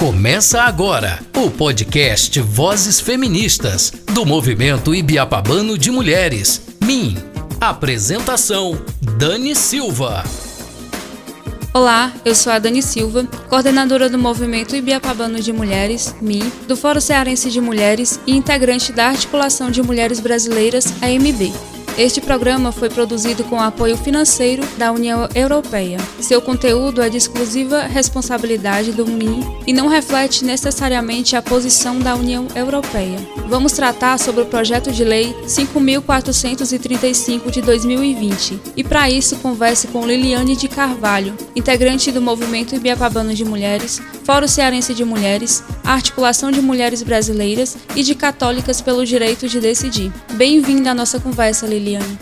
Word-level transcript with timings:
Começa 0.00 0.62
agora 0.62 1.18
o 1.36 1.50
podcast 1.50 2.40
Vozes 2.40 2.98
Feministas 2.98 3.92
do 4.14 4.24
Movimento 4.24 4.94
Ibiapabano 4.94 5.76
de 5.76 5.90
Mulheres. 5.90 6.62
MIM. 6.82 7.18
Apresentação: 7.60 8.82
Dani 9.18 9.54
Silva. 9.54 10.24
Olá, 11.74 12.14
eu 12.24 12.34
sou 12.34 12.50
a 12.50 12.58
Dani 12.58 12.82
Silva, 12.82 13.26
coordenadora 13.50 14.08
do 14.08 14.16
Movimento 14.16 14.74
Ibiapabano 14.74 15.38
de 15.38 15.52
Mulheres, 15.52 16.16
MIM, 16.18 16.50
do 16.66 16.78
Fórum 16.78 16.98
Cearense 16.98 17.50
de 17.50 17.60
Mulheres 17.60 18.18
e 18.26 18.34
integrante 18.34 18.94
da 18.94 19.08
Articulação 19.08 19.70
de 19.70 19.82
Mulheres 19.82 20.18
Brasileiras, 20.18 20.94
AMB. 21.02 21.52
Este 21.98 22.20
programa 22.20 22.72
foi 22.72 22.88
produzido 22.88 23.44
com 23.44 23.60
apoio 23.60 23.96
financeiro 23.96 24.62
da 24.78 24.90
União 24.90 25.28
Europeia. 25.34 25.98
Seu 26.20 26.40
conteúdo 26.40 27.02
é 27.02 27.08
de 27.08 27.16
exclusiva 27.16 27.82
responsabilidade 27.82 28.92
do 28.92 29.06
MIN 29.06 29.44
e 29.66 29.72
não 29.72 29.86
reflete 29.86 30.44
necessariamente 30.44 31.36
a 31.36 31.42
posição 31.42 31.98
da 31.98 32.14
União 32.14 32.46
Europeia. 32.54 33.18
Vamos 33.48 33.72
tratar 33.72 34.18
sobre 34.18 34.42
o 34.42 34.46
projeto 34.46 34.90
de 34.90 35.04
lei 35.04 35.36
5435 35.46 37.50
de 37.50 37.60
2020 37.60 38.60
e 38.76 38.84
para 38.84 39.10
isso 39.10 39.36
converse 39.36 39.88
com 39.88 40.06
Liliane 40.06 40.56
de 40.56 40.68
Carvalho, 40.68 41.34
integrante 41.54 42.10
do 42.10 42.22
Movimento 42.22 42.74
Ibiapabano 42.74 43.34
de 43.34 43.44
Mulheres, 43.44 44.00
Fórum 44.24 44.46
Cearense 44.46 44.94
de 44.94 45.04
Mulheres, 45.04 45.62
Articulação 45.84 46.50
de 46.50 46.60
Mulheres 46.60 47.02
Brasileiras 47.02 47.76
e 47.96 48.02
de 48.02 48.14
Católicas 48.14 48.80
pelo 48.80 49.04
Direito 49.04 49.48
de 49.48 49.60
Decidir. 49.60 50.12
Bem-vinda 50.32 50.90
à 50.90 50.94
nossa 50.94 51.18
conversa, 51.18 51.66
Liliane. 51.66 52.18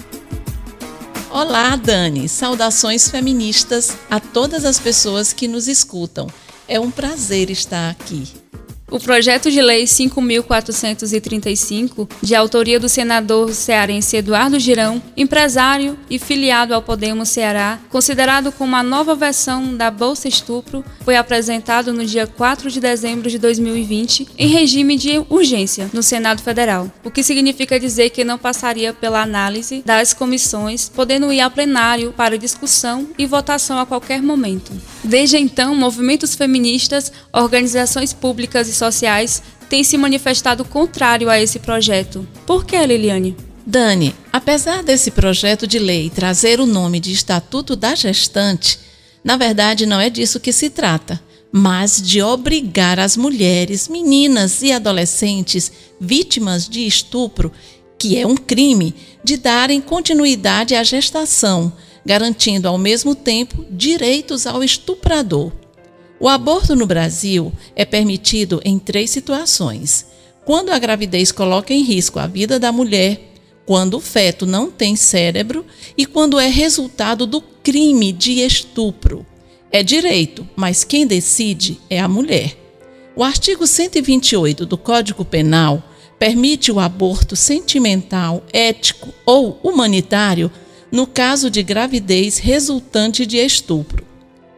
Olá, 1.30 1.76
Dani. 1.76 2.28
Saudações 2.28 3.08
feministas 3.08 3.96
a 4.10 4.18
todas 4.18 4.64
as 4.64 4.78
pessoas 4.78 5.32
que 5.32 5.46
nos 5.46 5.68
escutam. 5.68 6.26
É 6.66 6.80
um 6.80 6.90
prazer 6.90 7.50
estar 7.50 7.90
aqui. 7.90 8.47
O 8.90 8.98
projeto 8.98 9.50
de 9.50 9.60
lei 9.60 9.84
5.435, 9.84 12.08
de 12.22 12.34
autoria 12.34 12.80
do 12.80 12.88
senador 12.88 13.52
cearense 13.52 14.16
Eduardo 14.16 14.58
Girão, 14.58 15.02
empresário 15.14 15.98
e 16.08 16.18
filiado 16.18 16.74
ao 16.74 16.80
Podemos 16.80 17.28
Ceará, 17.28 17.78
considerado 17.90 18.50
como 18.50 18.74
a 18.74 18.82
nova 18.82 19.14
versão 19.14 19.76
da 19.76 19.90
Bolsa 19.90 20.26
Estupro, 20.26 20.82
foi 21.04 21.16
apresentado 21.16 21.92
no 21.92 22.06
dia 22.06 22.26
4 22.26 22.70
de 22.70 22.80
dezembro 22.80 23.28
de 23.28 23.38
2020 23.38 24.26
em 24.38 24.48
regime 24.48 24.96
de 24.96 25.22
urgência 25.28 25.90
no 25.92 26.02
Senado 26.02 26.40
Federal, 26.40 26.90
o 27.04 27.10
que 27.10 27.22
significa 27.22 27.78
dizer 27.78 28.08
que 28.08 28.24
não 28.24 28.38
passaria 28.38 28.94
pela 28.94 29.20
análise 29.20 29.82
das 29.84 30.14
comissões, 30.14 30.88
podendo 30.88 31.30
ir 31.30 31.42
ao 31.42 31.50
plenário 31.50 32.14
para 32.16 32.38
discussão 32.38 33.06
e 33.18 33.26
votação 33.26 33.78
a 33.78 33.84
qualquer 33.84 34.22
momento. 34.22 34.72
Desde 35.08 35.38
então, 35.38 35.74
movimentos 35.74 36.34
feministas, 36.34 37.10
organizações 37.32 38.12
públicas 38.12 38.68
e 38.68 38.74
sociais 38.74 39.42
têm 39.66 39.82
se 39.82 39.96
manifestado 39.96 40.66
contrário 40.66 41.30
a 41.30 41.40
esse 41.40 41.58
projeto. 41.58 42.28
Por 42.46 42.66
que, 42.66 42.76
Liliane? 42.86 43.34
Dani, 43.64 44.14
apesar 44.30 44.82
desse 44.82 45.10
projeto 45.10 45.66
de 45.66 45.78
lei 45.78 46.10
trazer 46.10 46.60
o 46.60 46.66
nome 46.66 47.00
de 47.00 47.10
Estatuto 47.10 47.74
da 47.74 47.94
Gestante, 47.94 48.78
na 49.24 49.38
verdade 49.38 49.86
não 49.86 49.98
é 49.98 50.10
disso 50.10 50.38
que 50.38 50.52
se 50.52 50.68
trata, 50.68 51.18
mas 51.50 52.02
de 52.02 52.20
obrigar 52.20 53.00
as 53.00 53.16
mulheres, 53.16 53.88
meninas 53.88 54.60
e 54.60 54.72
adolescentes 54.72 55.72
vítimas 55.98 56.68
de 56.68 56.86
estupro, 56.86 57.50
que 57.98 58.18
é 58.18 58.26
um 58.26 58.36
crime, 58.36 58.94
de 59.24 59.38
darem 59.38 59.80
continuidade 59.80 60.74
à 60.74 60.82
gestação, 60.82 61.72
garantindo 62.08 62.66
ao 62.66 62.78
mesmo 62.78 63.14
tempo 63.14 63.66
direitos 63.70 64.46
ao 64.46 64.64
estuprador. 64.64 65.52
O 66.18 66.26
aborto 66.26 66.74
no 66.74 66.86
Brasil 66.86 67.52
é 67.76 67.84
permitido 67.84 68.62
em 68.64 68.78
três 68.78 69.10
situações: 69.10 70.06
quando 70.42 70.70
a 70.70 70.78
gravidez 70.78 71.30
coloca 71.30 71.74
em 71.74 71.82
risco 71.82 72.18
a 72.18 72.26
vida 72.26 72.58
da 72.58 72.72
mulher, 72.72 73.34
quando 73.66 73.98
o 73.98 74.00
feto 74.00 74.46
não 74.46 74.70
tem 74.70 74.96
cérebro 74.96 75.66
e 75.98 76.06
quando 76.06 76.40
é 76.40 76.48
resultado 76.48 77.26
do 77.26 77.42
crime 77.42 78.10
de 78.10 78.40
estupro. 78.40 79.26
É 79.70 79.82
direito, 79.82 80.48
mas 80.56 80.84
quem 80.84 81.06
decide 81.06 81.78
é 81.90 82.00
a 82.00 82.08
mulher. 82.08 82.56
O 83.14 83.22
artigo 83.22 83.66
128 83.66 84.64
do 84.64 84.78
Código 84.78 85.26
Penal 85.26 85.82
permite 86.18 86.72
o 86.72 86.80
aborto 86.80 87.36
sentimental, 87.36 88.42
ético 88.50 89.12
ou 89.26 89.60
humanitário 89.62 90.50
no 90.90 91.06
caso 91.06 91.50
de 91.50 91.62
gravidez 91.62 92.38
resultante 92.38 93.26
de 93.26 93.38
estupro. 93.38 94.06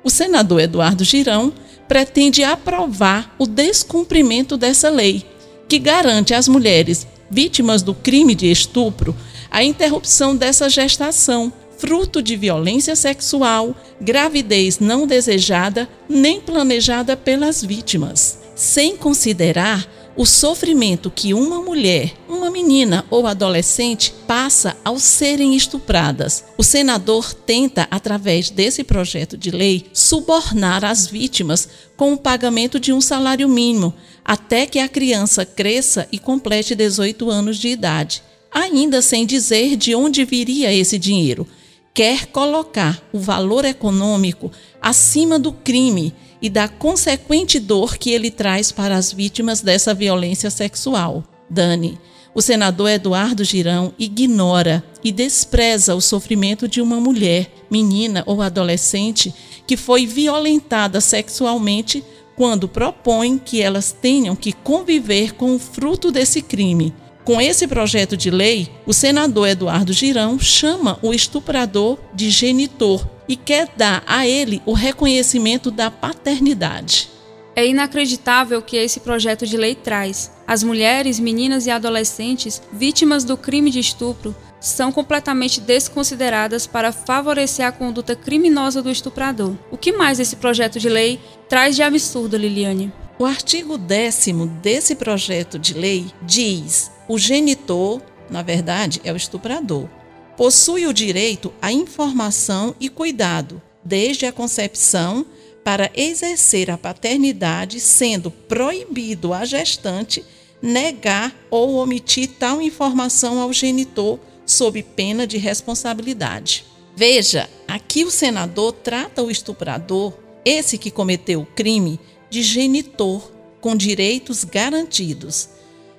O 0.03 0.11
senador 0.11 0.61
Eduardo 0.61 1.05
Girão 1.05 1.53
pretende 1.89 2.45
aprovar 2.45 3.35
o 3.39 3.47
descumprimento 3.47 4.57
dessa 4.57 4.89
lei, 4.89 5.25
que 5.69 5.79
garante 5.79 6.33
às 6.33 6.49
mulheres 6.49 7.07
vítimas 7.31 7.83
do 7.83 7.95
crime 7.95 8.35
de 8.35 8.51
estupro 8.51 9.15
a 9.51 9.65
interrupção 9.65 10.37
dessa 10.37 10.69
gestação, 10.69 11.53
fruto 11.79 12.23
de 12.23 12.37
violência 12.37 12.95
sexual, 12.95 13.75
gravidez 14.01 14.79
não 14.79 15.07
desejada 15.07 15.89
nem 16.09 16.41
planejada 16.41 17.17
pelas 17.17 17.63
vítimas, 17.63 18.39
sem 18.55 18.97
considerar 18.97 19.89
o 20.17 20.27
sofrimento 20.27 21.11
que 21.11 21.33
uma 21.33 21.61
mulher, 21.61 22.13
uma 22.29 22.51
menina 22.51 23.05
ou 23.11 23.27
adolescente 23.27 24.13
passa 24.27 24.77
ao 24.85 24.99
serem 24.99 25.55
estupradas. 25.57 26.45
O 26.59 26.63
senador 26.63 27.33
tenta, 27.33 27.87
através 27.91 28.51
desse 28.51 28.85
projeto 28.85 29.37
de 29.37 29.51
lei, 29.51 29.87
subornar 29.93 30.85
as 30.85 31.07
vítimas 31.07 31.69
com 31.97 32.13
o 32.13 32.19
pagamento 32.19 32.79
de 32.79 32.93
um 32.93 33.01
salário 33.01 33.49
mínimo 33.49 33.95
até 34.25 34.67
que 34.67 34.79
a 34.79 34.89
criança 34.89 35.45
cresça 35.45 36.07
e 36.13 36.19
complete 36.19 36.75
18 36.75 37.31
anos 37.31 37.59
de 37.59 37.69
idade, 37.69 38.23
ainda 38.53 39.03
sem 39.03 39.25
dizer 39.25 39.77
de 39.77 39.95
onde 39.95 40.25
viria 40.25 40.73
esse 40.73 40.99
dinheiro. 40.99 41.47
Quer 41.93 42.27
colocar 42.27 43.03
o 43.13 43.19
valor 43.19 43.65
econômico 43.65 44.53
acima 44.81 45.39
do 45.39 45.53
crime 45.53 46.15
e 46.41 46.49
da 46.49 46.69
consequente 46.69 47.59
dor 47.59 47.97
que 47.97 48.11
ele 48.11 48.31
traz 48.31 48.73
para 48.73 48.97
as 48.97 49.13
vítimas 49.13 49.61
dessa 49.61 49.93
violência 49.93 50.51
sexual. 50.51 51.25
Dani, 51.49 51.99
o 52.35 52.41
senador 52.41 52.91
Eduardo 52.91 53.45
Girão 53.45 53.93
ignora 53.99 54.85
e 55.03 55.11
despreza 55.11 55.95
o 55.95 56.01
sofrimento 56.01 56.69
de 56.69 56.81
uma 56.81 57.01
mulher, 57.01 57.51
menina 57.71 58.23
ou 58.27 58.41
adolescente 58.41 59.35
que 59.67 59.77
foi 59.77 60.07
violentada 60.07 61.01
sexualmente 61.01 62.05
quando 62.37 62.69
propõe 62.69 63.39
que 63.39 63.61
elas 63.61 63.93
tenham 63.93 64.35
que 64.35 64.53
conviver 64.53 65.35
com 65.35 65.55
o 65.55 65.59
fruto 65.59 66.11
desse 66.11 66.41
crime. 66.41 66.95
Com 67.25 67.41
esse 67.41 67.69
projeto 67.69 68.17
de 68.17 68.31
lei, 68.31 68.71
o 68.87 68.95
senador 68.95 69.49
Eduardo 69.49 69.93
Girão 69.93 70.39
chama 70.39 70.99
o 71.03 71.13
estuprador 71.13 71.99
de 72.15 72.31
genitor 72.31 73.07
e 73.31 73.37
quer 73.37 73.69
dar 73.77 74.03
a 74.09 74.27
ele 74.27 74.61
o 74.67 74.73
reconhecimento 74.73 75.71
da 75.71 75.89
paternidade. 75.89 77.09
É 77.55 77.65
inacreditável 77.65 78.59
o 78.59 78.63
que 78.63 78.77
esse 78.77 78.99
projeto 78.99 79.47
de 79.47 79.57
lei 79.57 79.77
traz. 79.77 80.33
As 80.49 80.65
mulheres, 80.65 81.21
meninas 81.21 81.65
e 81.65 81.71
adolescentes 81.71 82.61
vítimas 82.73 83.23
do 83.23 83.37
crime 83.37 83.71
de 83.71 83.79
estupro 83.79 84.35
são 84.59 84.91
completamente 84.91 85.61
desconsideradas 85.61 86.67
para 86.67 86.91
favorecer 86.91 87.65
a 87.65 87.71
conduta 87.71 88.17
criminosa 88.17 88.83
do 88.83 88.91
estuprador. 88.91 89.55
O 89.71 89.77
que 89.77 89.93
mais 89.93 90.19
esse 90.19 90.35
projeto 90.35 90.81
de 90.81 90.89
lei 90.89 91.21
traz 91.49 91.77
de 91.77 91.85
absurdo, 91.85 92.37
Liliane? 92.37 92.93
O 93.17 93.25
artigo 93.25 93.79
10 93.79 94.27
desse 94.61 94.97
projeto 94.97 95.57
de 95.57 95.75
lei 95.75 96.07
diz: 96.21 96.91
o 97.07 97.17
genitor, 97.17 98.03
na 98.29 98.43
verdade, 98.43 99.01
é 99.05 99.13
o 99.13 99.17
estuprador 99.17 99.89
possui 100.41 100.87
o 100.87 100.93
direito 100.95 101.53
à 101.61 101.71
informação 101.71 102.75
e 102.81 102.89
cuidado, 102.89 103.61
desde 103.85 104.25
a 104.25 104.33
concepção, 104.33 105.27
para 105.63 105.91
exercer 105.95 106.71
a 106.71 106.79
paternidade, 106.79 107.79
sendo 107.79 108.31
proibido 108.31 109.35
à 109.35 109.45
gestante 109.45 110.25
negar 110.63 111.37
ou 111.51 111.75
omitir 111.75 112.27
tal 112.39 112.63
informação 112.63 113.39
ao 113.39 113.53
genitor 113.53 114.19
sob 114.47 114.83
pena 114.83 115.27
de 115.27 115.37
responsabilidade. 115.37 116.65
Veja, 116.97 117.47
aqui 117.69 118.03
o 118.07 118.11
senador 118.11 118.73
trata 118.73 119.23
o 119.23 119.31
estuprador, 119.31 120.15
esse 120.43 120.79
que 120.79 120.91
cometeu 120.91 121.43
o 121.43 121.47
crime, 121.55 122.01
de 122.31 122.43
genitor, 122.43 123.31
com 123.61 123.77
direitos 123.77 124.45
garantidos. 124.45 125.51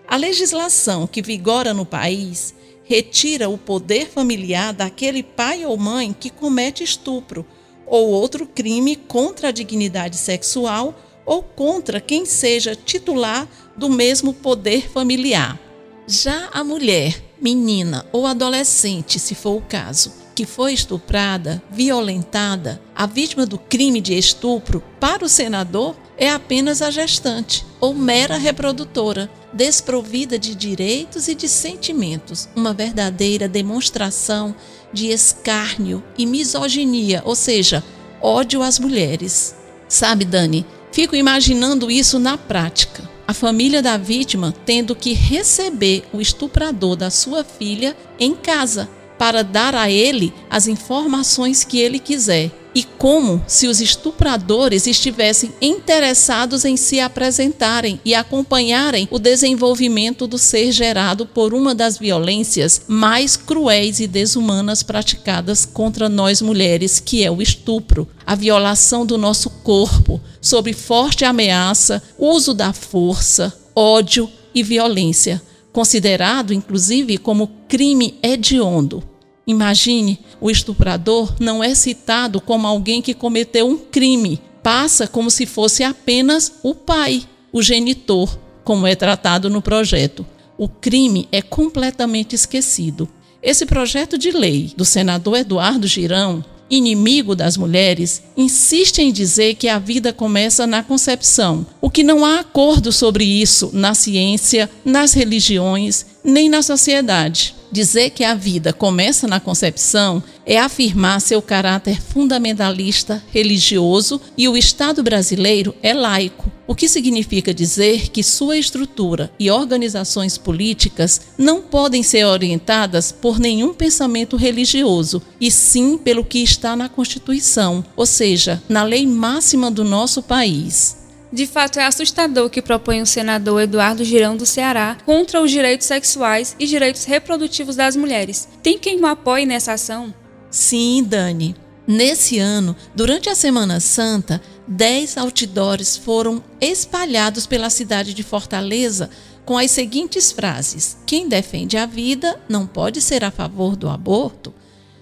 A 0.07 0.17
legislação 0.17 1.05
que 1.05 1.21
vigora 1.21 1.75
no 1.75 1.85
país 1.85 2.55
retira 2.91 3.47
o 3.47 3.57
poder 3.57 4.05
familiar 4.05 4.73
daquele 4.73 5.23
pai 5.23 5.65
ou 5.65 5.77
mãe 5.77 6.11
que 6.11 6.29
comete 6.29 6.83
estupro 6.83 7.45
ou 7.87 8.09
outro 8.09 8.45
crime 8.45 8.97
contra 8.97 9.47
a 9.47 9.51
dignidade 9.51 10.17
sexual 10.17 10.93
ou 11.25 11.41
contra 11.41 12.01
quem 12.01 12.25
seja 12.25 12.75
titular 12.75 13.47
do 13.77 13.89
mesmo 13.89 14.33
poder 14.33 14.89
familiar. 14.89 15.57
Já 16.05 16.49
a 16.51 16.65
mulher, 16.65 17.15
menina 17.41 18.05
ou 18.11 18.25
adolescente, 18.25 19.19
se 19.19 19.35
for 19.35 19.55
o 19.55 19.61
caso, 19.61 20.11
que 20.35 20.45
foi 20.45 20.73
estuprada, 20.73 21.63
violentada, 21.71 22.81
a 22.93 23.05
vítima 23.05 23.45
do 23.45 23.57
crime 23.57 24.01
de 24.01 24.17
estupro, 24.17 24.83
para 24.99 25.23
o 25.23 25.29
senador, 25.29 25.95
é 26.17 26.29
apenas 26.29 26.81
a 26.81 26.91
gestante 26.91 27.65
ou 27.79 27.93
mera 27.93 28.35
reprodutora, 28.35 29.29
desprovida 29.53 30.39
de 30.39 30.55
direitos 30.55 31.27
e 31.27 31.35
de 31.35 31.47
sentimentos, 31.47 32.47
uma 32.55 32.73
verdadeira 32.73 33.47
demonstração 33.47 34.55
de 34.93 35.07
escárnio 35.07 36.03
e 36.17 36.25
misoginia, 36.25 37.21
ou 37.25 37.35
seja, 37.35 37.83
ódio 38.21 38.61
às 38.61 38.79
mulheres. 38.79 39.55
Sabe, 39.87 40.25
Dani, 40.25 40.65
fico 40.91 41.15
imaginando 41.15 41.89
isso 41.91 42.19
na 42.19 42.37
prática. 42.37 43.09
A 43.27 43.33
família 43.33 43.81
da 43.81 43.97
vítima 43.97 44.53
tendo 44.65 44.95
que 44.95 45.13
receber 45.13 46.03
o 46.11 46.19
estuprador 46.19 46.95
da 46.95 47.09
sua 47.09 47.43
filha 47.43 47.95
em 48.19 48.35
casa 48.35 48.89
para 49.17 49.43
dar 49.43 49.75
a 49.75 49.89
ele 49.89 50.33
as 50.49 50.67
informações 50.67 51.63
que 51.63 51.79
ele 51.79 51.99
quiser 51.99 52.51
e 52.73 52.83
como 52.83 53.43
se 53.47 53.67
os 53.67 53.81
estupradores 53.81 54.87
estivessem 54.87 55.51
interessados 55.61 56.63
em 56.63 56.77
se 56.77 56.99
apresentarem 56.99 57.99
e 58.05 58.15
acompanharem 58.15 59.07
o 59.11 59.19
desenvolvimento 59.19 60.25
do 60.25 60.37
ser 60.37 60.71
gerado 60.71 61.25
por 61.25 61.53
uma 61.53 61.75
das 61.75 61.97
violências 61.97 62.83
mais 62.87 63.35
cruéis 63.35 63.99
e 63.99 64.07
desumanas 64.07 64.83
praticadas 64.83 65.65
contra 65.65 66.07
nós 66.07 66.41
mulheres, 66.41 66.99
que 66.99 67.23
é 67.23 67.31
o 67.31 67.41
estupro, 67.41 68.07
a 68.25 68.35
violação 68.35 69.05
do 69.05 69.17
nosso 69.17 69.49
corpo, 69.49 70.21
sob 70.39 70.71
forte 70.73 71.25
ameaça, 71.25 72.01
uso 72.17 72.53
da 72.53 72.71
força, 72.71 73.53
ódio 73.75 74.29
e 74.55 74.63
violência, 74.63 75.41
considerado 75.71 76.53
inclusive 76.53 77.17
como 77.17 77.51
crime 77.67 78.17
hediondo. 78.21 79.10
Imagine, 79.51 80.17
o 80.39 80.49
estuprador 80.49 81.35
não 81.37 81.61
é 81.61 81.75
citado 81.75 82.39
como 82.39 82.65
alguém 82.65 83.01
que 83.01 83.13
cometeu 83.13 83.67
um 83.67 83.77
crime, 83.77 84.39
passa 84.63 85.05
como 85.05 85.29
se 85.29 85.45
fosse 85.45 85.83
apenas 85.83 86.53
o 86.63 86.73
pai, 86.73 87.27
o 87.51 87.61
genitor, 87.61 88.39
como 88.63 88.87
é 88.87 88.95
tratado 88.95 89.49
no 89.49 89.61
projeto. 89.61 90.25
O 90.57 90.69
crime 90.69 91.27
é 91.33 91.41
completamente 91.41 92.33
esquecido. 92.33 93.09
Esse 93.43 93.65
projeto 93.65 94.17
de 94.17 94.31
lei 94.31 94.71
do 94.77 94.85
senador 94.85 95.39
Eduardo 95.39 95.85
Girão, 95.85 96.45
inimigo 96.71 97.35
das 97.35 97.57
mulheres, 97.57 98.23
insiste 98.35 98.99
em 98.99 99.11
dizer 99.11 99.55
que 99.55 99.67
a 99.67 99.77
vida 99.77 100.13
começa 100.13 100.65
na 100.65 100.81
concepção, 100.81 101.65
o 101.81 101.89
que 101.89 102.01
não 102.01 102.25
há 102.25 102.39
acordo 102.39 102.91
sobre 102.91 103.25
isso 103.25 103.69
na 103.73 103.93
ciência, 103.93 104.69
nas 104.85 105.13
religiões, 105.13 106.05
nem 106.23 106.47
na 106.49 106.61
sociedade. 106.61 107.53
Dizer 107.71 108.09
que 108.09 108.23
a 108.23 108.33
vida 108.33 108.73
começa 108.73 109.27
na 109.27 109.39
concepção 109.39 110.23
é 110.45 110.57
afirmar 110.57 111.21
seu 111.21 111.41
caráter 111.41 112.01
fundamentalista 112.01 113.23
religioso 113.31 114.19
e 114.37 114.47
o 114.47 114.57
Estado 114.57 115.03
brasileiro 115.03 115.73
é 115.81 115.93
laico, 115.93 116.51
o 116.71 116.75
que 116.75 116.87
significa 116.87 117.53
dizer 117.53 118.07
que 118.11 118.23
sua 118.23 118.57
estrutura 118.57 119.29
e 119.37 119.51
organizações 119.51 120.37
políticas 120.37 121.19
não 121.37 121.61
podem 121.61 122.01
ser 122.01 122.23
orientadas 122.23 123.11
por 123.11 123.39
nenhum 123.39 123.73
pensamento 123.73 124.37
religioso, 124.37 125.21
e 125.39 125.51
sim 125.51 125.97
pelo 125.97 126.23
que 126.23 126.41
está 126.41 126.73
na 126.73 126.87
Constituição, 126.87 127.83
ou 127.93 128.05
seja, 128.05 128.63
na 128.69 128.83
lei 128.83 129.05
máxima 129.05 129.69
do 129.69 129.83
nosso 129.83 130.23
país. 130.23 130.95
De 131.29 131.45
fato, 131.45 131.77
é 131.77 131.85
assustador 131.85 132.49
que 132.49 132.61
propõe 132.61 133.01
o 133.01 133.05
senador 133.05 133.63
Eduardo 133.63 134.05
Girão 134.05 134.37
do 134.37 134.45
Ceará 134.45 134.97
contra 135.05 135.41
os 135.41 135.51
direitos 135.51 135.87
sexuais 135.87 136.55
e 136.57 136.65
direitos 136.65 137.03
reprodutivos 137.03 137.75
das 137.75 137.97
mulheres. 137.97 138.47
Tem 138.63 138.79
quem 138.79 138.97
o 138.97 139.05
apoie 139.05 139.45
nessa 139.45 139.73
ação? 139.73 140.13
Sim, 140.49 141.03
Dani. 141.03 141.53
Nesse 141.87 142.39
ano, 142.39 142.73
durante 142.95 143.27
a 143.27 143.35
Semana 143.35 143.79
Santa, 143.79 144.41
dez 144.67 145.17
outdoors 145.17 145.97
foram 145.97 146.43
espalhados 146.59 147.45
pela 147.45 147.69
cidade 147.69 148.13
de 148.13 148.23
Fortaleza 148.23 149.09
com 149.45 149.57
as 149.57 149.71
seguintes 149.71 150.31
frases: 150.31 150.97
Quem 151.05 151.27
defende 151.27 151.77
a 151.77 151.85
vida 151.85 152.39
não 152.47 152.67
pode 152.67 153.01
ser 153.01 153.23
a 153.23 153.31
favor 153.31 153.75
do 153.75 153.89
aborto. 153.89 154.53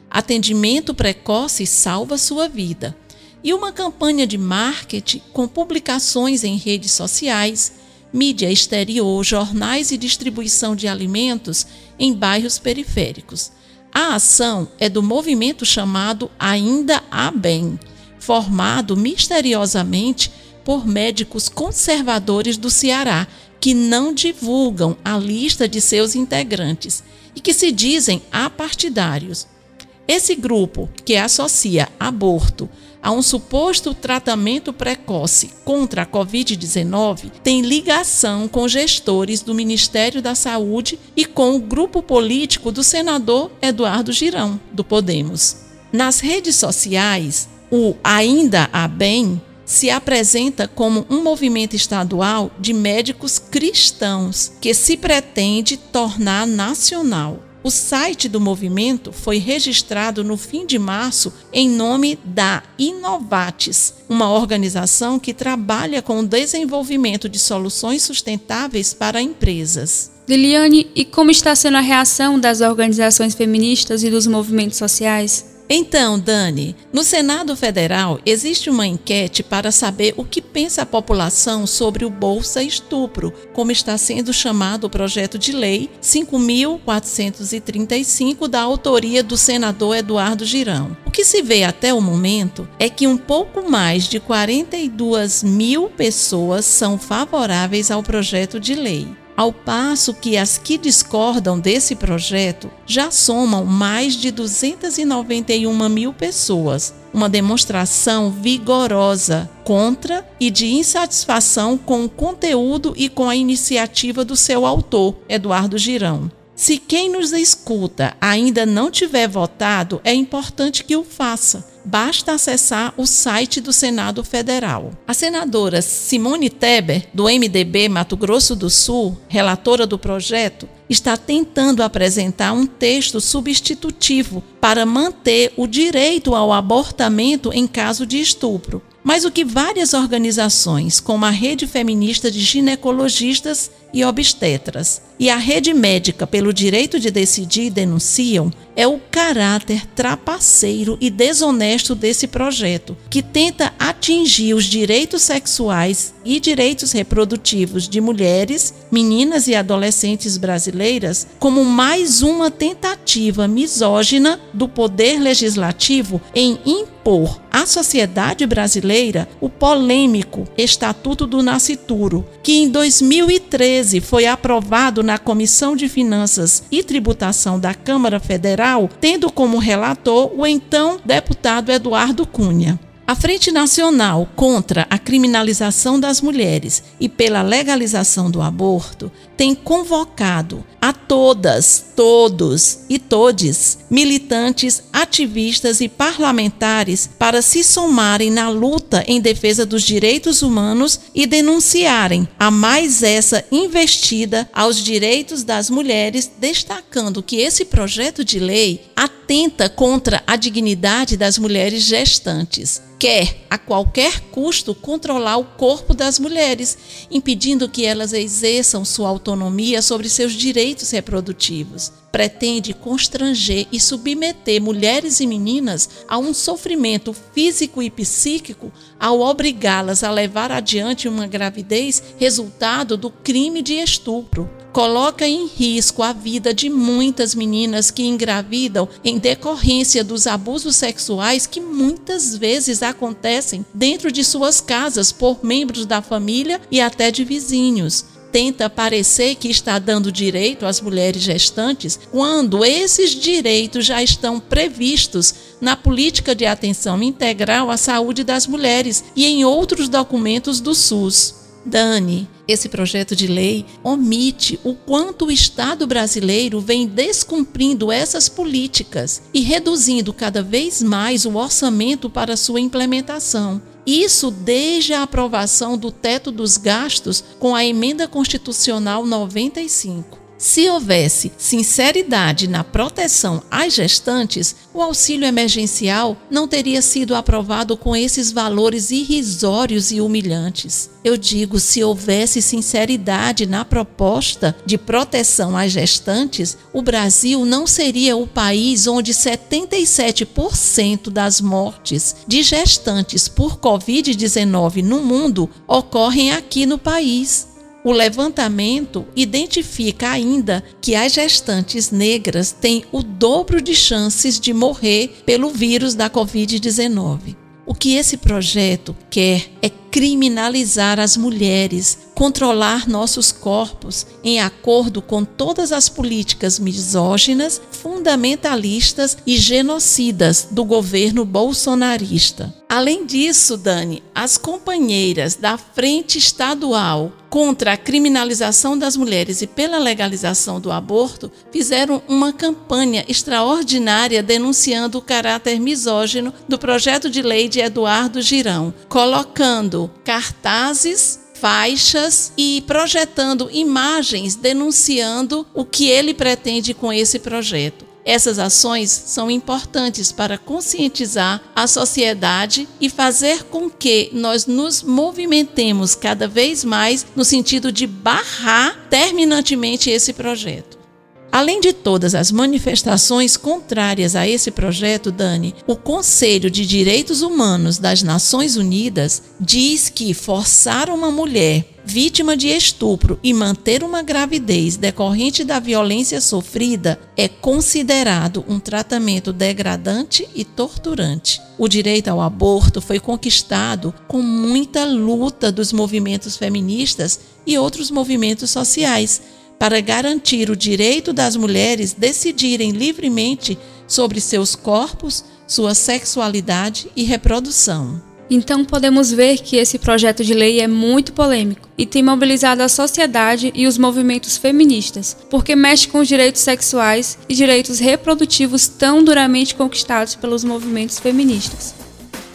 Atendimento 0.09 0.93
precoce 0.93 1.67
salva 1.67 2.17
sua 2.17 2.47
vida 2.49 2.97
e 3.43 3.53
uma 3.53 3.71
campanha 3.71 4.25
de 4.25 4.37
marketing 4.37 5.21
com 5.31 5.47
publicações 5.47 6.43
em 6.43 6.57
redes 6.57 6.91
sociais, 6.91 7.73
mídia 8.11 8.51
exterior, 8.51 9.23
jornais 9.23 9.91
e 9.91 9.97
distribuição 9.97 10.75
de 10.75 10.87
alimentos 10.87 11.65
em 11.97 12.13
bairros 12.13 12.57
periféricos. 12.57 13.51
A 13.91 14.15
ação 14.15 14.67
é 14.79 14.89
do 14.89 15.01
movimento 15.01 15.65
chamado 15.65 16.29
Ainda 16.37 17.03
Há 17.09 17.31
Bem, 17.31 17.79
formado 18.19 18.95
misteriosamente 18.95 20.31
por 20.63 20.85
médicos 20.85 21.49
conservadores 21.49 22.57
do 22.57 22.69
Ceará, 22.69 23.27
que 23.59 23.73
não 23.73 24.13
divulgam 24.13 24.95
a 25.03 25.17
lista 25.17 25.67
de 25.67 25.81
seus 25.81 26.15
integrantes 26.15 27.03
e 27.35 27.41
que 27.41 27.53
se 27.53 27.71
dizem 27.71 28.21
apartidários. 28.31 29.47
Esse 30.07 30.35
grupo, 30.35 30.89
que 31.05 31.15
associa 31.15 31.87
aborto 31.99 32.69
a 33.01 33.11
um 33.11 33.21
suposto 33.21 33.93
tratamento 33.93 34.73
precoce 34.73 35.51
contra 35.63 36.01
a 36.01 36.05
Covid-19 36.05 37.31
tem 37.43 37.61
ligação 37.61 38.47
com 38.47 38.67
gestores 38.67 39.41
do 39.41 39.55
Ministério 39.55 40.21
da 40.21 40.35
Saúde 40.35 40.99
e 41.15 41.25
com 41.25 41.55
o 41.55 41.59
grupo 41.59 42.03
político 42.03 42.71
do 42.71 42.83
senador 42.83 43.51
Eduardo 43.61 44.11
Girão, 44.11 44.59
do 44.71 44.83
Podemos. 44.83 45.57
Nas 45.93 46.19
redes 46.19 46.55
sociais, 46.55 47.47
o 47.71 47.95
Ainda 48.03 48.69
Há 48.71 48.87
Bem 48.87 49.41
se 49.65 49.89
apresenta 49.89 50.67
como 50.67 51.05
um 51.09 51.21
movimento 51.21 51.75
estadual 51.75 52.51
de 52.59 52.73
médicos 52.73 53.37
cristãos 53.37 54.51
que 54.59 54.73
se 54.73 54.97
pretende 54.97 55.77
tornar 55.77 56.47
nacional. 56.47 57.43
O 57.61 57.69
site 57.69 58.27
do 58.27 58.39
movimento 58.39 59.11
foi 59.11 59.37
registrado 59.37 60.23
no 60.23 60.37
fim 60.37 60.65
de 60.65 60.79
março 60.79 61.31
em 61.51 61.69
nome 61.69 62.17
da 62.23 62.63
Inovates, 62.79 63.93
uma 64.07 64.31
organização 64.31 65.19
que 65.19 65.33
trabalha 65.33 66.01
com 66.01 66.19
o 66.19 66.25
desenvolvimento 66.25 67.27
de 67.27 67.37
soluções 67.37 68.01
sustentáveis 68.01 68.93
para 68.93 69.21
empresas. 69.21 70.09
Liliane, 70.27 70.89
e 70.95 71.03
como 71.03 71.31
está 71.31 71.55
sendo 71.55 71.77
a 71.77 71.81
reação 71.81 72.39
das 72.39 72.61
organizações 72.61 73.35
feministas 73.35 74.03
e 74.03 74.09
dos 74.09 74.25
movimentos 74.25 74.77
sociais? 74.77 75.48
Então, 75.71 76.17
Dani, 76.17 76.75
no 76.91 77.03
Senado 77.03 77.55
Federal 77.55 78.19
existe 78.25 78.71
uma 78.71 78.87
enquete 78.87 79.43
para 79.43 79.71
saber 79.71 80.15
o 80.17 80.25
que 80.25 80.41
pensa 80.41 80.81
a 80.81 80.85
população 80.85 81.67
sobre 81.67 82.03
o 82.03 82.09
Bolsa 82.09 82.63
Estupro, 82.63 83.31
como 83.53 83.71
está 83.71 83.95
sendo 83.95 84.33
chamado 84.33 84.85
o 84.85 84.89
projeto 84.89 85.37
de 85.37 85.51
lei 85.51 85.87
5.435 86.01 88.47
da 88.47 88.61
autoria 88.61 89.21
do 89.21 89.37
senador 89.37 89.97
Eduardo 89.97 90.43
Girão. 90.43 90.97
O 91.05 91.11
que 91.11 91.23
se 91.23 91.43
vê 91.43 91.63
até 91.63 91.93
o 91.93 92.01
momento 92.01 92.67
é 92.79 92.89
que 92.89 93.05
um 93.05 93.17
pouco 93.17 93.69
mais 93.69 94.05
de 94.05 94.19
42 94.19 95.43
mil 95.43 95.87
pessoas 95.89 96.65
são 96.65 96.97
favoráveis 96.97 97.91
ao 97.91 98.01
projeto 98.01 98.59
de 98.59 98.73
lei 98.73 99.07
ao 99.39 99.53
passo 99.53 100.13
que 100.13 100.35
as 100.35 100.57
que 100.57 100.77
discordam 100.77 101.57
desse 101.57 101.95
projeto 101.95 102.69
já 102.85 103.09
somam 103.09 103.63
mais 103.63 104.15
de 104.15 104.31
291 104.31 105.87
mil 105.87 106.11
pessoas, 106.11 106.93
uma 107.13 107.29
demonstração 107.29 108.29
vigorosa 108.29 109.49
contra 109.63 110.27
e 110.41 110.51
de 110.51 110.67
insatisfação 110.67 111.77
com 111.77 112.03
o 112.03 112.09
conteúdo 112.09 112.93
e 112.97 113.07
com 113.07 113.29
a 113.29 113.35
iniciativa 113.35 114.25
do 114.25 114.35
seu 114.35 114.65
autor, 114.65 115.15
Eduardo 115.29 115.77
Girão. 115.77 116.29
Se 116.59 116.77
quem 116.77 117.09
nos 117.09 117.31
escuta 117.31 118.17
ainda 118.19 118.65
não 118.65 118.91
tiver 118.91 119.29
votado, 119.29 120.01
é 120.03 120.13
importante 120.13 120.83
que 120.83 120.93
o 120.93 121.05
faça. 121.05 121.65
Basta 121.85 122.33
acessar 122.33 122.93
o 122.97 123.07
site 123.07 123.61
do 123.61 123.71
Senado 123.71 124.25
Federal. 124.25 124.91
A 125.07 125.13
senadora 125.13 125.81
Simone 125.81 126.49
Teber, 126.49 127.07
do 127.13 127.29
MDB 127.29 127.87
Mato 127.87 128.17
Grosso 128.17 128.57
do 128.57 128.69
Sul, 128.69 129.17
relatora 129.29 129.87
do 129.87 129.97
projeto, 129.97 130.67
está 130.89 131.15
tentando 131.15 131.81
apresentar 131.81 132.51
um 132.51 132.65
texto 132.65 133.21
substitutivo 133.21 134.43
para 134.59 134.85
manter 134.85 135.53
o 135.55 135.65
direito 135.65 136.35
ao 136.35 136.51
abortamento 136.51 137.53
em 137.53 137.65
caso 137.67 138.05
de 138.05 138.19
estupro. 138.19 138.81
Mas 139.01 139.23
o 139.23 139.31
que 139.31 139.45
várias 139.45 139.93
organizações, 139.93 140.99
como 140.99 141.25
a 141.25 141.29
Rede 141.29 141.65
Feminista 141.65 142.29
de 142.29 142.41
Ginecologistas 142.41 143.71
e 143.93 144.03
Obstetras, 144.05 145.01
e 145.19 145.29
a 145.29 145.35
Rede 145.35 145.73
Médica 145.73 146.25
pelo 146.25 146.53
Direito 146.53 146.99
de 146.99 147.11
Decidir 147.11 147.69
denunciam 147.69 148.51
é 148.75 148.87
o 148.87 148.97
caráter 149.11 149.85
trapaceiro 149.87 150.97
e 151.01 151.09
desonesto 151.09 151.93
desse 151.93 152.25
projeto, 152.27 152.95
que 153.09 153.21
tenta 153.21 153.73
atingir 153.77 154.53
os 154.53 154.63
direitos 154.63 155.23
sexuais 155.23 156.13
e 156.23 156.39
direitos 156.39 156.93
reprodutivos 156.93 157.89
de 157.89 157.99
mulheres, 157.99 158.73
meninas 158.89 159.49
e 159.49 159.55
adolescentes 159.55 160.37
brasileiras 160.37 161.27
como 161.37 161.65
mais 161.65 162.21
uma 162.21 162.49
tentativa 162.49 163.49
misógina 163.49 164.39
do 164.53 164.69
poder 164.69 165.19
legislativo 165.19 166.21
em 166.33 166.57
impor 166.65 167.41
à 167.51 167.65
sociedade 167.65 168.45
brasileira 168.45 169.27
o 169.41 169.49
polêmico 169.49 170.47
Estatuto 170.57 171.27
do 171.27 171.43
Nascituro, 171.43 172.25
que 172.41 172.53
em 172.53 172.69
2013 172.69 173.78
foi 174.01 174.25
aprovado 174.25 175.01
na 175.01 175.17
Comissão 175.17 175.75
de 175.75 175.87
Finanças 175.87 176.63
e 176.69 176.83
Tributação 176.83 177.59
da 177.59 177.73
Câmara 177.73 178.19
Federal, 178.19 178.89
tendo 178.99 179.31
como 179.31 179.57
relator 179.57 180.31
o 180.35 180.45
então 180.45 180.99
deputado 181.05 181.71
Eduardo 181.71 182.27
Cunha. 182.27 182.79
A 183.09 183.15
Frente 183.15 183.51
Nacional 183.51 184.29
contra 184.35 184.85
a 184.87 184.99
Criminalização 184.99 185.99
das 185.99 186.21
Mulheres 186.21 186.83
e 186.99 187.09
pela 187.09 187.41
Legalização 187.41 188.29
do 188.29 188.39
Aborto 188.39 189.11
tem 189.35 189.55
convocado 189.55 190.63
a 190.79 190.93
todas, 190.93 191.85
todos 191.95 192.81
e 192.87 192.99
todes, 192.99 193.79
militantes, 193.89 194.83
ativistas 194.93 195.81
e 195.81 195.89
parlamentares 195.89 197.09
para 197.17 197.41
se 197.41 197.63
somarem 197.63 198.29
na 198.29 198.47
luta 198.47 199.03
em 199.07 199.19
defesa 199.19 199.65
dos 199.65 199.81
direitos 199.81 200.43
humanos 200.43 200.99
e 201.15 201.25
denunciarem 201.25 202.27
a 202.37 202.51
mais 202.51 203.01
essa 203.01 203.43
investida 203.51 204.47
aos 204.53 204.77
direitos 204.77 205.43
das 205.43 205.67
mulheres, 205.67 206.29
destacando 206.37 207.23
que 207.23 207.37
esse 207.37 207.65
projeto 207.65 208.23
de 208.23 208.37
lei 208.37 208.83
atenta 208.95 209.67
contra 209.67 210.21
a 210.27 210.35
dignidade 210.35 211.17
das 211.17 211.39
mulheres 211.39 211.81
gestantes 211.81 212.87
quer, 212.99 213.45
a 213.49 213.57
qualquer 213.57 214.19
custo, 214.29 214.75
controlar 214.75 215.37
o 215.37 215.45
corpo 215.45 215.93
das 215.93 216.19
mulheres, 216.19 216.77
impedindo 217.09 217.69
que 217.69 217.85
elas 217.85 218.11
exerçam 218.11 218.83
sua 218.83 219.07
autonomia 219.07 219.81
sobre 219.81 220.09
seus 220.09 220.33
direitos 220.33 220.91
reprodutivos. 220.91 221.93
Pretende 222.11 222.73
constranger 222.73 223.67
e 223.71 223.79
submeter 223.79 224.61
mulheres 224.61 225.19
e 225.19 225.27
meninas 225.27 225.89
a 226.07 226.17
um 226.17 226.33
sofrimento 226.33 227.13
físico 227.13 227.83
e 227.83 227.89
psíquico 227.89 228.71
ao 228.99 229.19
obrigá-las 229.21 230.03
a 230.03 230.09
levar 230.09 230.51
adiante 230.51 231.07
uma 231.07 231.27
gravidez 231.27 232.01
resultado 232.17 232.97
do 232.97 233.11
crime 233.11 233.61
de 233.61 233.75
estupro. 233.75 234.49
Coloca 234.73 235.27
em 235.27 235.47
risco 235.47 236.01
a 236.01 236.13
vida 236.13 236.53
de 236.53 236.69
muitas 236.69 237.33
meninas 237.35 237.91
que 237.91 238.03
engravidam 238.03 238.87
em 239.03 239.17
decorrência 239.17 240.03
dos 240.03 240.27
abusos 240.27 240.75
sexuais 240.75 241.47
que 241.47 241.59
muitas 241.59 242.35
vezes 242.35 242.81
acontecem 242.83 243.65
dentro 243.73 244.11
de 244.11 244.23
suas 244.23 244.61
casas 244.61 245.11
por 245.11 245.43
membros 245.43 245.85
da 245.85 246.01
família 246.01 246.61
e 246.71 246.79
até 246.79 247.11
de 247.11 247.23
vizinhos 247.23 248.18
tenta 248.31 248.69
parecer 248.69 249.35
que 249.35 249.49
está 249.49 249.79
dando 249.79 250.11
direito 250.11 250.65
às 250.65 250.81
mulheres 250.81 251.21
gestantes, 251.21 251.99
quando 252.11 252.63
esses 252.63 253.11
direitos 253.11 253.85
já 253.85 254.01
estão 254.01 254.39
previstos 254.39 255.33
na 255.61 255.75
política 255.75 256.33
de 256.33 256.45
atenção 256.45 257.01
integral 257.01 257.69
à 257.69 257.77
saúde 257.77 258.23
das 258.23 258.47
mulheres 258.47 259.03
e 259.15 259.25
em 259.25 259.43
outros 259.43 259.89
documentos 259.89 260.59
do 260.59 260.73
SUS. 260.73 261.39
Dani, 261.65 262.27
esse 262.47 262.69
projeto 262.69 263.15
de 263.15 263.27
lei 263.27 263.65
omite 263.83 264.59
o 264.63 264.73
quanto 264.73 265.25
o 265.25 265.31
Estado 265.31 265.85
brasileiro 265.85 266.59
vem 266.59 266.87
descumprindo 266.87 267.91
essas 267.91 268.29
políticas 268.29 269.21
e 269.33 269.41
reduzindo 269.41 270.13
cada 270.13 270.41
vez 270.41 270.81
mais 270.81 271.25
o 271.25 271.35
orçamento 271.35 272.09
para 272.09 272.37
sua 272.37 272.59
implementação. 272.59 273.61
Isso 273.89 274.29
desde 274.29 274.93
a 274.93 275.01
aprovação 275.01 275.75
do 275.75 275.91
teto 275.91 276.31
dos 276.31 276.57
gastos 276.57 277.23
com 277.39 277.55
a 277.55 277.65
emenda 277.65 278.07
constitucional 278.07 279.03
95. 279.03 280.28
Se 280.39 280.67
houvesse 280.69 281.33
sinceridade 281.37 282.47
na 282.47 282.63
proteção 282.63 283.43
às 283.51 283.73
gestantes, 283.73 284.55
o 284.73 284.81
auxílio 284.81 285.27
emergencial 285.27 286.15
não 286.31 286.47
teria 286.47 286.81
sido 286.81 287.13
aprovado 287.13 287.75
com 287.75 287.93
esses 287.93 288.31
valores 288.31 288.89
irrisórios 288.89 289.91
e 289.91 289.99
humilhantes. 289.99 290.89
Eu 291.03 291.17
digo, 291.17 291.59
se 291.59 291.83
houvesse 291.83 292.41
sinceridade 292.41 293.45
na 293.45 293.65
proposta 293.65 294.55
de 294.65 294.77
proteção 294.77 295.57
às 295.57 295.73
gestantes, 295.73 296.57
o 296.71 296.81
Brasil 296.81 297.45
não 297.45 297.67
seria 297.67 298.15
o 298.15 298.25
país 298.25 298.87
onde 298.87 299.13
77% 299.13 301.09
das 301.09 301.41
mortes 301.41 302.15
de 302.25 302.43
gestantes 302.43 303.27
por 303.27 303.57
Covid-19 303.57 304.83
no 304.83 305.01
mundo 305.01 305.49
ocorrem 305.67 306.31
aqui 306.31 306.65
no 306.65 306.77
país. 306.77 307.48
O 307.83 307.91
levantamento 307.91 309.05
identifica 309.15 310.09
ainda 310.11 310.63
que 310.81 310.95
as 310.95 311.13
gestantes 311.13 311.91
negras 311.91 312.51
têm 312.51 312.83
o 312.91 313.01
dobro 313.01 313.61
de 313.61 313.73
chances 313.73 314.39
de 314.39 314.53
morrer 314.53 315.21
pelo 315.25 315.49
vírus 315.49 315.95
da 315.95 316.09
Covid-19. 316.09 317.37
O 317.65 317.73
que 317.73 317.95
esse 317.95 318.17
projeto 318.17 318.95
quer 319.09 319.49
é 319.61 319.69
criminalizar 319.91 320.99
as 320.99 321.17
mulheres, 321.17 321.97
controlar 322.13 322.87
nossos 322.87 323.31
corpos 323.31 324.05
em 324.23 324.39
acordo 324.39 325.01
com 325.01 325.23
todas 325.23 325.71
as 325.71 325.87
políticas 325.87 326.59
misóginas, 326.59 327.61
fundamentalistas 327.71 329.17
e 329.25 329.37
genocidas 329.37 330.49
do 330.51 330.65
governo 330.65 331.23
bolsonarista. 331.23 332.53
Além 332.67 333.05
disso, 333.05 333.57
Dani, 333.57 334.03
as 334.13 334.37
companheiras 334.37 335.35
da 335.35 335.57
Frente 335.57 336.17
Estadual 336.17 337.11
contra 337.29 337.73
a 337.73 337.77
criminalização 337.77 338.77
das 338.77 338.97
mulheres 338.97 339.41
e 339.41 339.47
pela 339.47 339.77
legalização 339.77 340.59
do 340.59 340.71
aborto 340.71 341.31
fizeram 341.51 342.01
uma 342.07 342.33
campanha 342.33 343.05
extraordinária 343.07 344.23
denunciando 344.23 344.97
o 344.97 345.01
caráter 345.01 345.59
misógino 345.59 346.33
do 346.47 346.57
projeto 346.57 347.09
de 347.09 347.21
lei 347.21 347.47
de 347.47 347.59
Eduardo 347.59 348.21
Girão, 348.21 348.73
colocando 348.87 349.78
cartazes 350.03 351.19
faixas 351.39 352.33
e 352.37 352.63
projetando 352.67 353.49
imagens 353.51 354.35
denunciando 354.35 355.47
o 355.53 355.63
que 355.63 355.87
ele 355.87 356.13
pretende 356.13 356.73
com 356.73 356.91
esse 356.91 357.19
projeto. 357.19 357.85
Essas 358.05 358.39
ações 358.39 358.89
são 358.89 359.29
importantes 359.29 360.11
para 360.11 360.37
conscientizar 360.37 361.41
a 361.55 361.67
sociedade 361.67 362.67
e 362.81 362.89
fazer 362.89 363.43
com 363.43 363.69
que 363.69 364.09
nós 364.13 364.45
nos 364.45 364.81
movimentemos 364.81 365.95
cada 365.95 366.27
vez 366.27 366.63
mais 366.63 367.05
no 367.15 367.23
sentido 367.23 367.71
de 367.71 367.85
barrar 367.85 368.87
terminantemente 368.89 369.89
esse 369.89 370.13
projeto. 370.13 370.78
Além 371.31 371.61
de 371.61 371.71
todas 371.73 372.15
as 372.15 372.31
manifestações 372.31 373.37
contrárias 373.37 374.15
a 374.15 374.27
esse 374.27 374.49
projeto, 374.49 375.11
Dani, 375.11 375.53
o 375.67 375.75
Conselho 375.75 376.49
de 376.49 376.65
Direitos 376.65 377.21
Humanos 377.21 377.77
das 377.77 378.01
Nações 378.01 378.55
Unidas 378.55 379.21
diz 379.39 379.89
que 379.89 380.13
forçar 380.15 380.89
uma 380.89 381.11
mulher 381.11 381.65
vítima 381.85 382.35
de 382.35 382.47
estupro 382.47 383.19
e 383.23 383.33
manter 383.33 383.83
uma 383.83 384.01
gravidez 384.01 384.75
decorrente 384.75 385.43
da 385.43 385.59
violência 385.59 386.19
sofrida 386.19 386.99
é 387.15 387.27
considerado 387.27 388.43
um 388.47 388.59
tratamento 388.59 389.31
degradante 389.31 390.27
e 390.35 390.43
torturante. 390.43 391.39
O 391.57 391.67
direito 391.67 392.07
ao 392.07 392.21
aborto 392.21 392.81
foi 392.81 392.99
conquistado 392.99 393.93
com 394.07 394.21
muita 394.21 394.83
luta 394.85 395.51
dos 395.51 395.71
movimentos 395.71 396.37
feministas 396.37 397.19
e 397.45 397.57
outros 397.57 397.91
movimentos 397.91 398.49
sociais 398.49 399.21
para 399.59 399.81
garantir 399.81 400.49
o 400.49 400.55
direito 400.55 401.11
das 401.11 401.35
mulheres 401.35 401.93
decidirem 401.93 402.71
livremente 402.71 403.59
sobre 403.85 404.21
seus 404.21 404.55
corpos, 404.55 405.25
sua 405.45 405.75
sexualidade 405.75 406.89
e 406.95 407.03
reprodução. 407.03 408.01
Então 408.31 408.63
podemos 408.63 409.11
ver 409.11 409.39
que 409.39 409.57
esse 409.57 409.79
projeto 409.79 410.23
de 410.23 410.35
lei 410.35 410.61
é 410.61 410.67
muito 410.67 411.13
polêmico 411.13 411.67
e 411.75 411.85
tem 411.85 412.03
mobilizado 412.03 412.61
a 412.61 412.69
sociedade 412.69 413.51
e 413.55 413.65
os 413.65 413.77
movimentos 413.77 414.37
feministas, 414.37 415.17
porque 415.31 415.55
mexe 415.55 415.87
com 415.87 415.99
os 415.99 416.07
direitos 416.07 416.41
sexuais 416.41 417.17
e 417.27 417.33
direitos 417.33 417.79
reprodutivos 417.79 418.67
tão 418.67 419.03
duramente 419.03 419.55
conquistados 419.55 420.13
pelos 420.13 420.43
movimentos 420.43 420.99
feministas. 420.99 421.73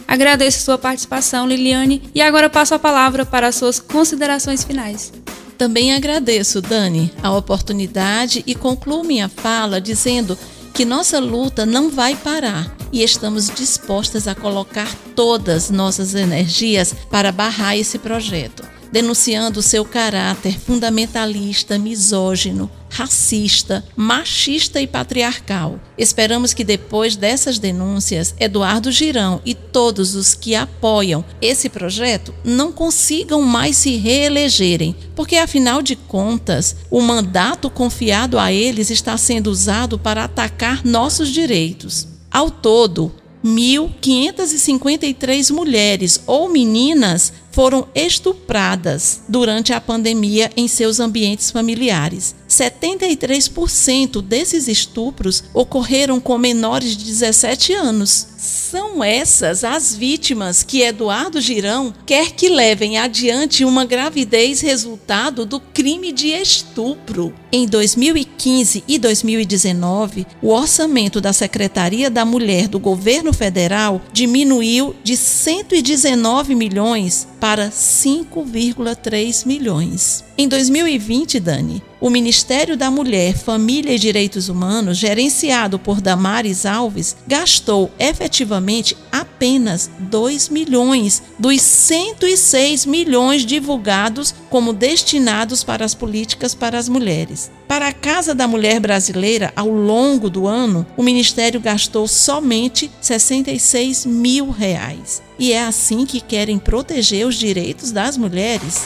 Agradeço 0.05 0.63
sua 0.63 0.77
participação, 0.77 1.47
Liliane, 1.47 2.03
e 2.13 2.21
agora 2.21 2.49
passo 2.49 2.75
a 2.75 2.79
palavra 2.79 3.25
para 3.25 3.47
as 3.47 3.55
suas 3.55 3.79
considerações 3.79 4.65
finais. 4.65 5.13
Também 5.57 5.93
agradeço, 5.93 6.61
Dani, 6.61 7.11
a 7.23 7.31
oportunidade 7.31 8.43
e 8.45 8.53
concluo 8.53 9.03
minha 9.03 9.29
fala 9.29 9.79
dizendo 9.79 10.37
que 10.73 10.83
nossa 10.83 11.19
luta 11.19 11.65
não 11.65 11.89
vai 11.89 12.15
parar 12.15 12.75
e 12.91 13.01
estamos 13.01 13.49
dispostas 13.49 14.27
a 14.27 14.35
colocar 14.35 14.93
todas 15.15 15.69
nossas 15.69 16.13
energias 16.13 16.93
para 17.09 17.31
barrar 17.31 17.77
esse 17.77 17.97
projeto. 17.97 18.74
Denunciando 18.95 19.61
seu 19.61 19.83
caráter 19.83 20.57
fundamentalista, 20.57 21.77
misógino, 21.77 22.71
racista, 22.89 23.83
machista 23.93 24.79
e 24.79 24.87
patriarcal. 24.87 25.81
Esperamos 25.97 26.53
que 26.53 26.63
depois 26.63 27.17
dessas 27.17 27.59
denúncias, 27.59 28.33
Eduardo 28.39 28.93
Girão 28.93 29.41
e 29.45 29.53
todos 29.53 30.15
os 30.15 30.33
que 30.33 30.55
apoiam 30.55 31.25
esse 31.41 31.67
projeto 31.67 32.33
não 32.41 32.71
consigam 32.71 33.41
mais 33.41 33.75
se 33.75 33.97
reelegerem, 33.97 34.95
porque 35.13 35.35
afinal 35.35 35.81
de 35.81 35.97
contas, 35.97 36.77
o 36.89 37.01
mandato 37.01 37.69
confiado 37.69 38.39
a 38.39 38.53
eles 38.53 38.89
está 38.89 39.17
sendo 39.17 39.47
usado 39.47 39.99
para 39.99 40.23
atacar 40.23 40.85
nossos 40.85 41.27
direitos. 41.27 42.07
Ao 42.31 42.49
todo, 42.49 43.11
1.553 43.45 45.53
mulheres 45.53 46.19
ou 46.25 46.49
meninas 46.49 47.31
foram 47.55 47.87
estupradas 47.95 49.21
durante 49.29 49.71
a 49.71 49.79
pandemia 49.79 50.51
em 50.57 50.67
seus 50.67 50.99
ambientes 50.99 51.51
familiares. 51.51 52.35
73% 52.55 54.21
desses 54.21 54.67
estupros 54.67 55.43
ocorreram 55.53 56.19
com 56.19 56.37
menores 56.37 56.95
de 56.95 57.05
17 57.05 57.73
anos. 57.73 58.27
São 58.37 59.03
essas 59.03 59.63
as 59.63 59.95
vítimas 59.95 60.63
que 60.63 60.81
Eduardo 60.81 61.41
Girão 61.41 61.93
quer 62.05 62.31
que 62.31 62.49
levem 62.49 62.97
adiante 62.97 63.65
uma 63.65 63.85
gravidez 63.85 64.61
resultado 64.61 65.45
do 65.45 65.59
crime 65.59 66.11
de 66.11 66.27
estupro. 66.27 67.33
Em 67.51 67.65
2015 67.65 68.83
e 68.87 68.99
2019, 68.99 70.27
o 70.41 70.49
orçamento 70.49 71.19
da 71.19 71.33
Secretaria 71.33 72.09
da 72.09 72.25
Mulher 72.25 72.67
do 72.67 72.79
Governo 72.79 73.33
Federal 73.33 74.01
diminuiu 74.13 74.95
de 75.03 75.17
119 75.17 76.53
milhões 76.53 77.27
para 77.39 77.69
5,3 77.69 79.45
milhões. 79.45 80.23
Em 80.37 80.49
2020, 80.49 81.39
Dani, 81.39 81.81
o 82.01 82.09
Ministério 82.09 82.75
da 82.75 82.91
Mulher, 82.91 83.37
Família 83.37 83.95
e 83.95 83.97
Direitos 83.97 84.49
Humanos, 84.49 84.97
gerenciado 84.97 85.79
por 85.79 86.01
Damares 86.01 86.65
Alves, 86.65 87.15
gastou 87.25 87.89
efetivamente 87.97 88.97
apenas 89.09 89.89
2 89.97 90.49
milhões 90.49 91.23
dos 91.39 91.61
106 91.61 92.85
milhões 92.85 93.45
divulgados 93.45 94.35
como 94.49 94.73
destinados 94.73 95.63
para 95.63 95.85
as 95.85 95.95
políticas 95.95 96.53
para 96.53 96.77
as 96.77 96.89
mulheres. 96.89 97.49
Para 97.65 97.87
a 97.87 97.93
Casa 97.93 98.35
da 98.35 98.45
Mulher 98.45 98.81
Brasileira, 98.81 99.53
ao 99.55 99.69
longo 99.69 100.29
do 100.29 100.47
ano, 100.47 100.85
o 100.97 101.03
Ministério 101.03 101.61
gastou 101.61 102.09
somente 102.09 102.91
66 102.99 104.05
mil 104.05 104.51
reais. 104.51 105.23
E 105.39 105.53
é 105.53 105.63
assim 105.63 106.05
que 106.05 106.19
querem 106.19 106.59
proteger 106.59 107.25
os 107.25 107.35
direitos 107.35 107.93
das 107.93 108.17
mulheres. 108.17 108.83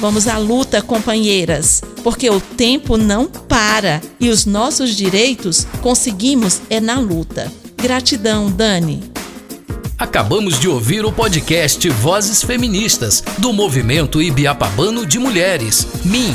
Vamos 0.00 0.26
à 0.26 0.38
luta, 0.38 0.82
companheiras, 0.82 1.82
porque 2.02 2.28
o 2.28 2.40
tempo 2.40 2.96
não 2.96 3.26
para 3.26 4.00
e 4.18 4.28
os 4.28 4.44
nossos 4.46 4.96
direitos 4.96 5.66
conseguimos 5.80 6.60
é 6.68 6.80
na 6.80 6.98
luta. 6.98 7.50
Gratidão, 7.76 8.50
Dani. 8.50 9.02
Acabamos 9.98 10.58
de 10.58 10.68
ouvir 10.68 11.04
o 11.04 11.12
podcast 11.12 11.88
Vozes 11.88 12.42
Feministas 12.42 13.22
do 13.38 13.52
Movimento 13.52 14.20
Ibiapabano 14.20 15.06
de 15.06 15.18
Mulheres, 15.18 15.86
MIM 16.04 16.34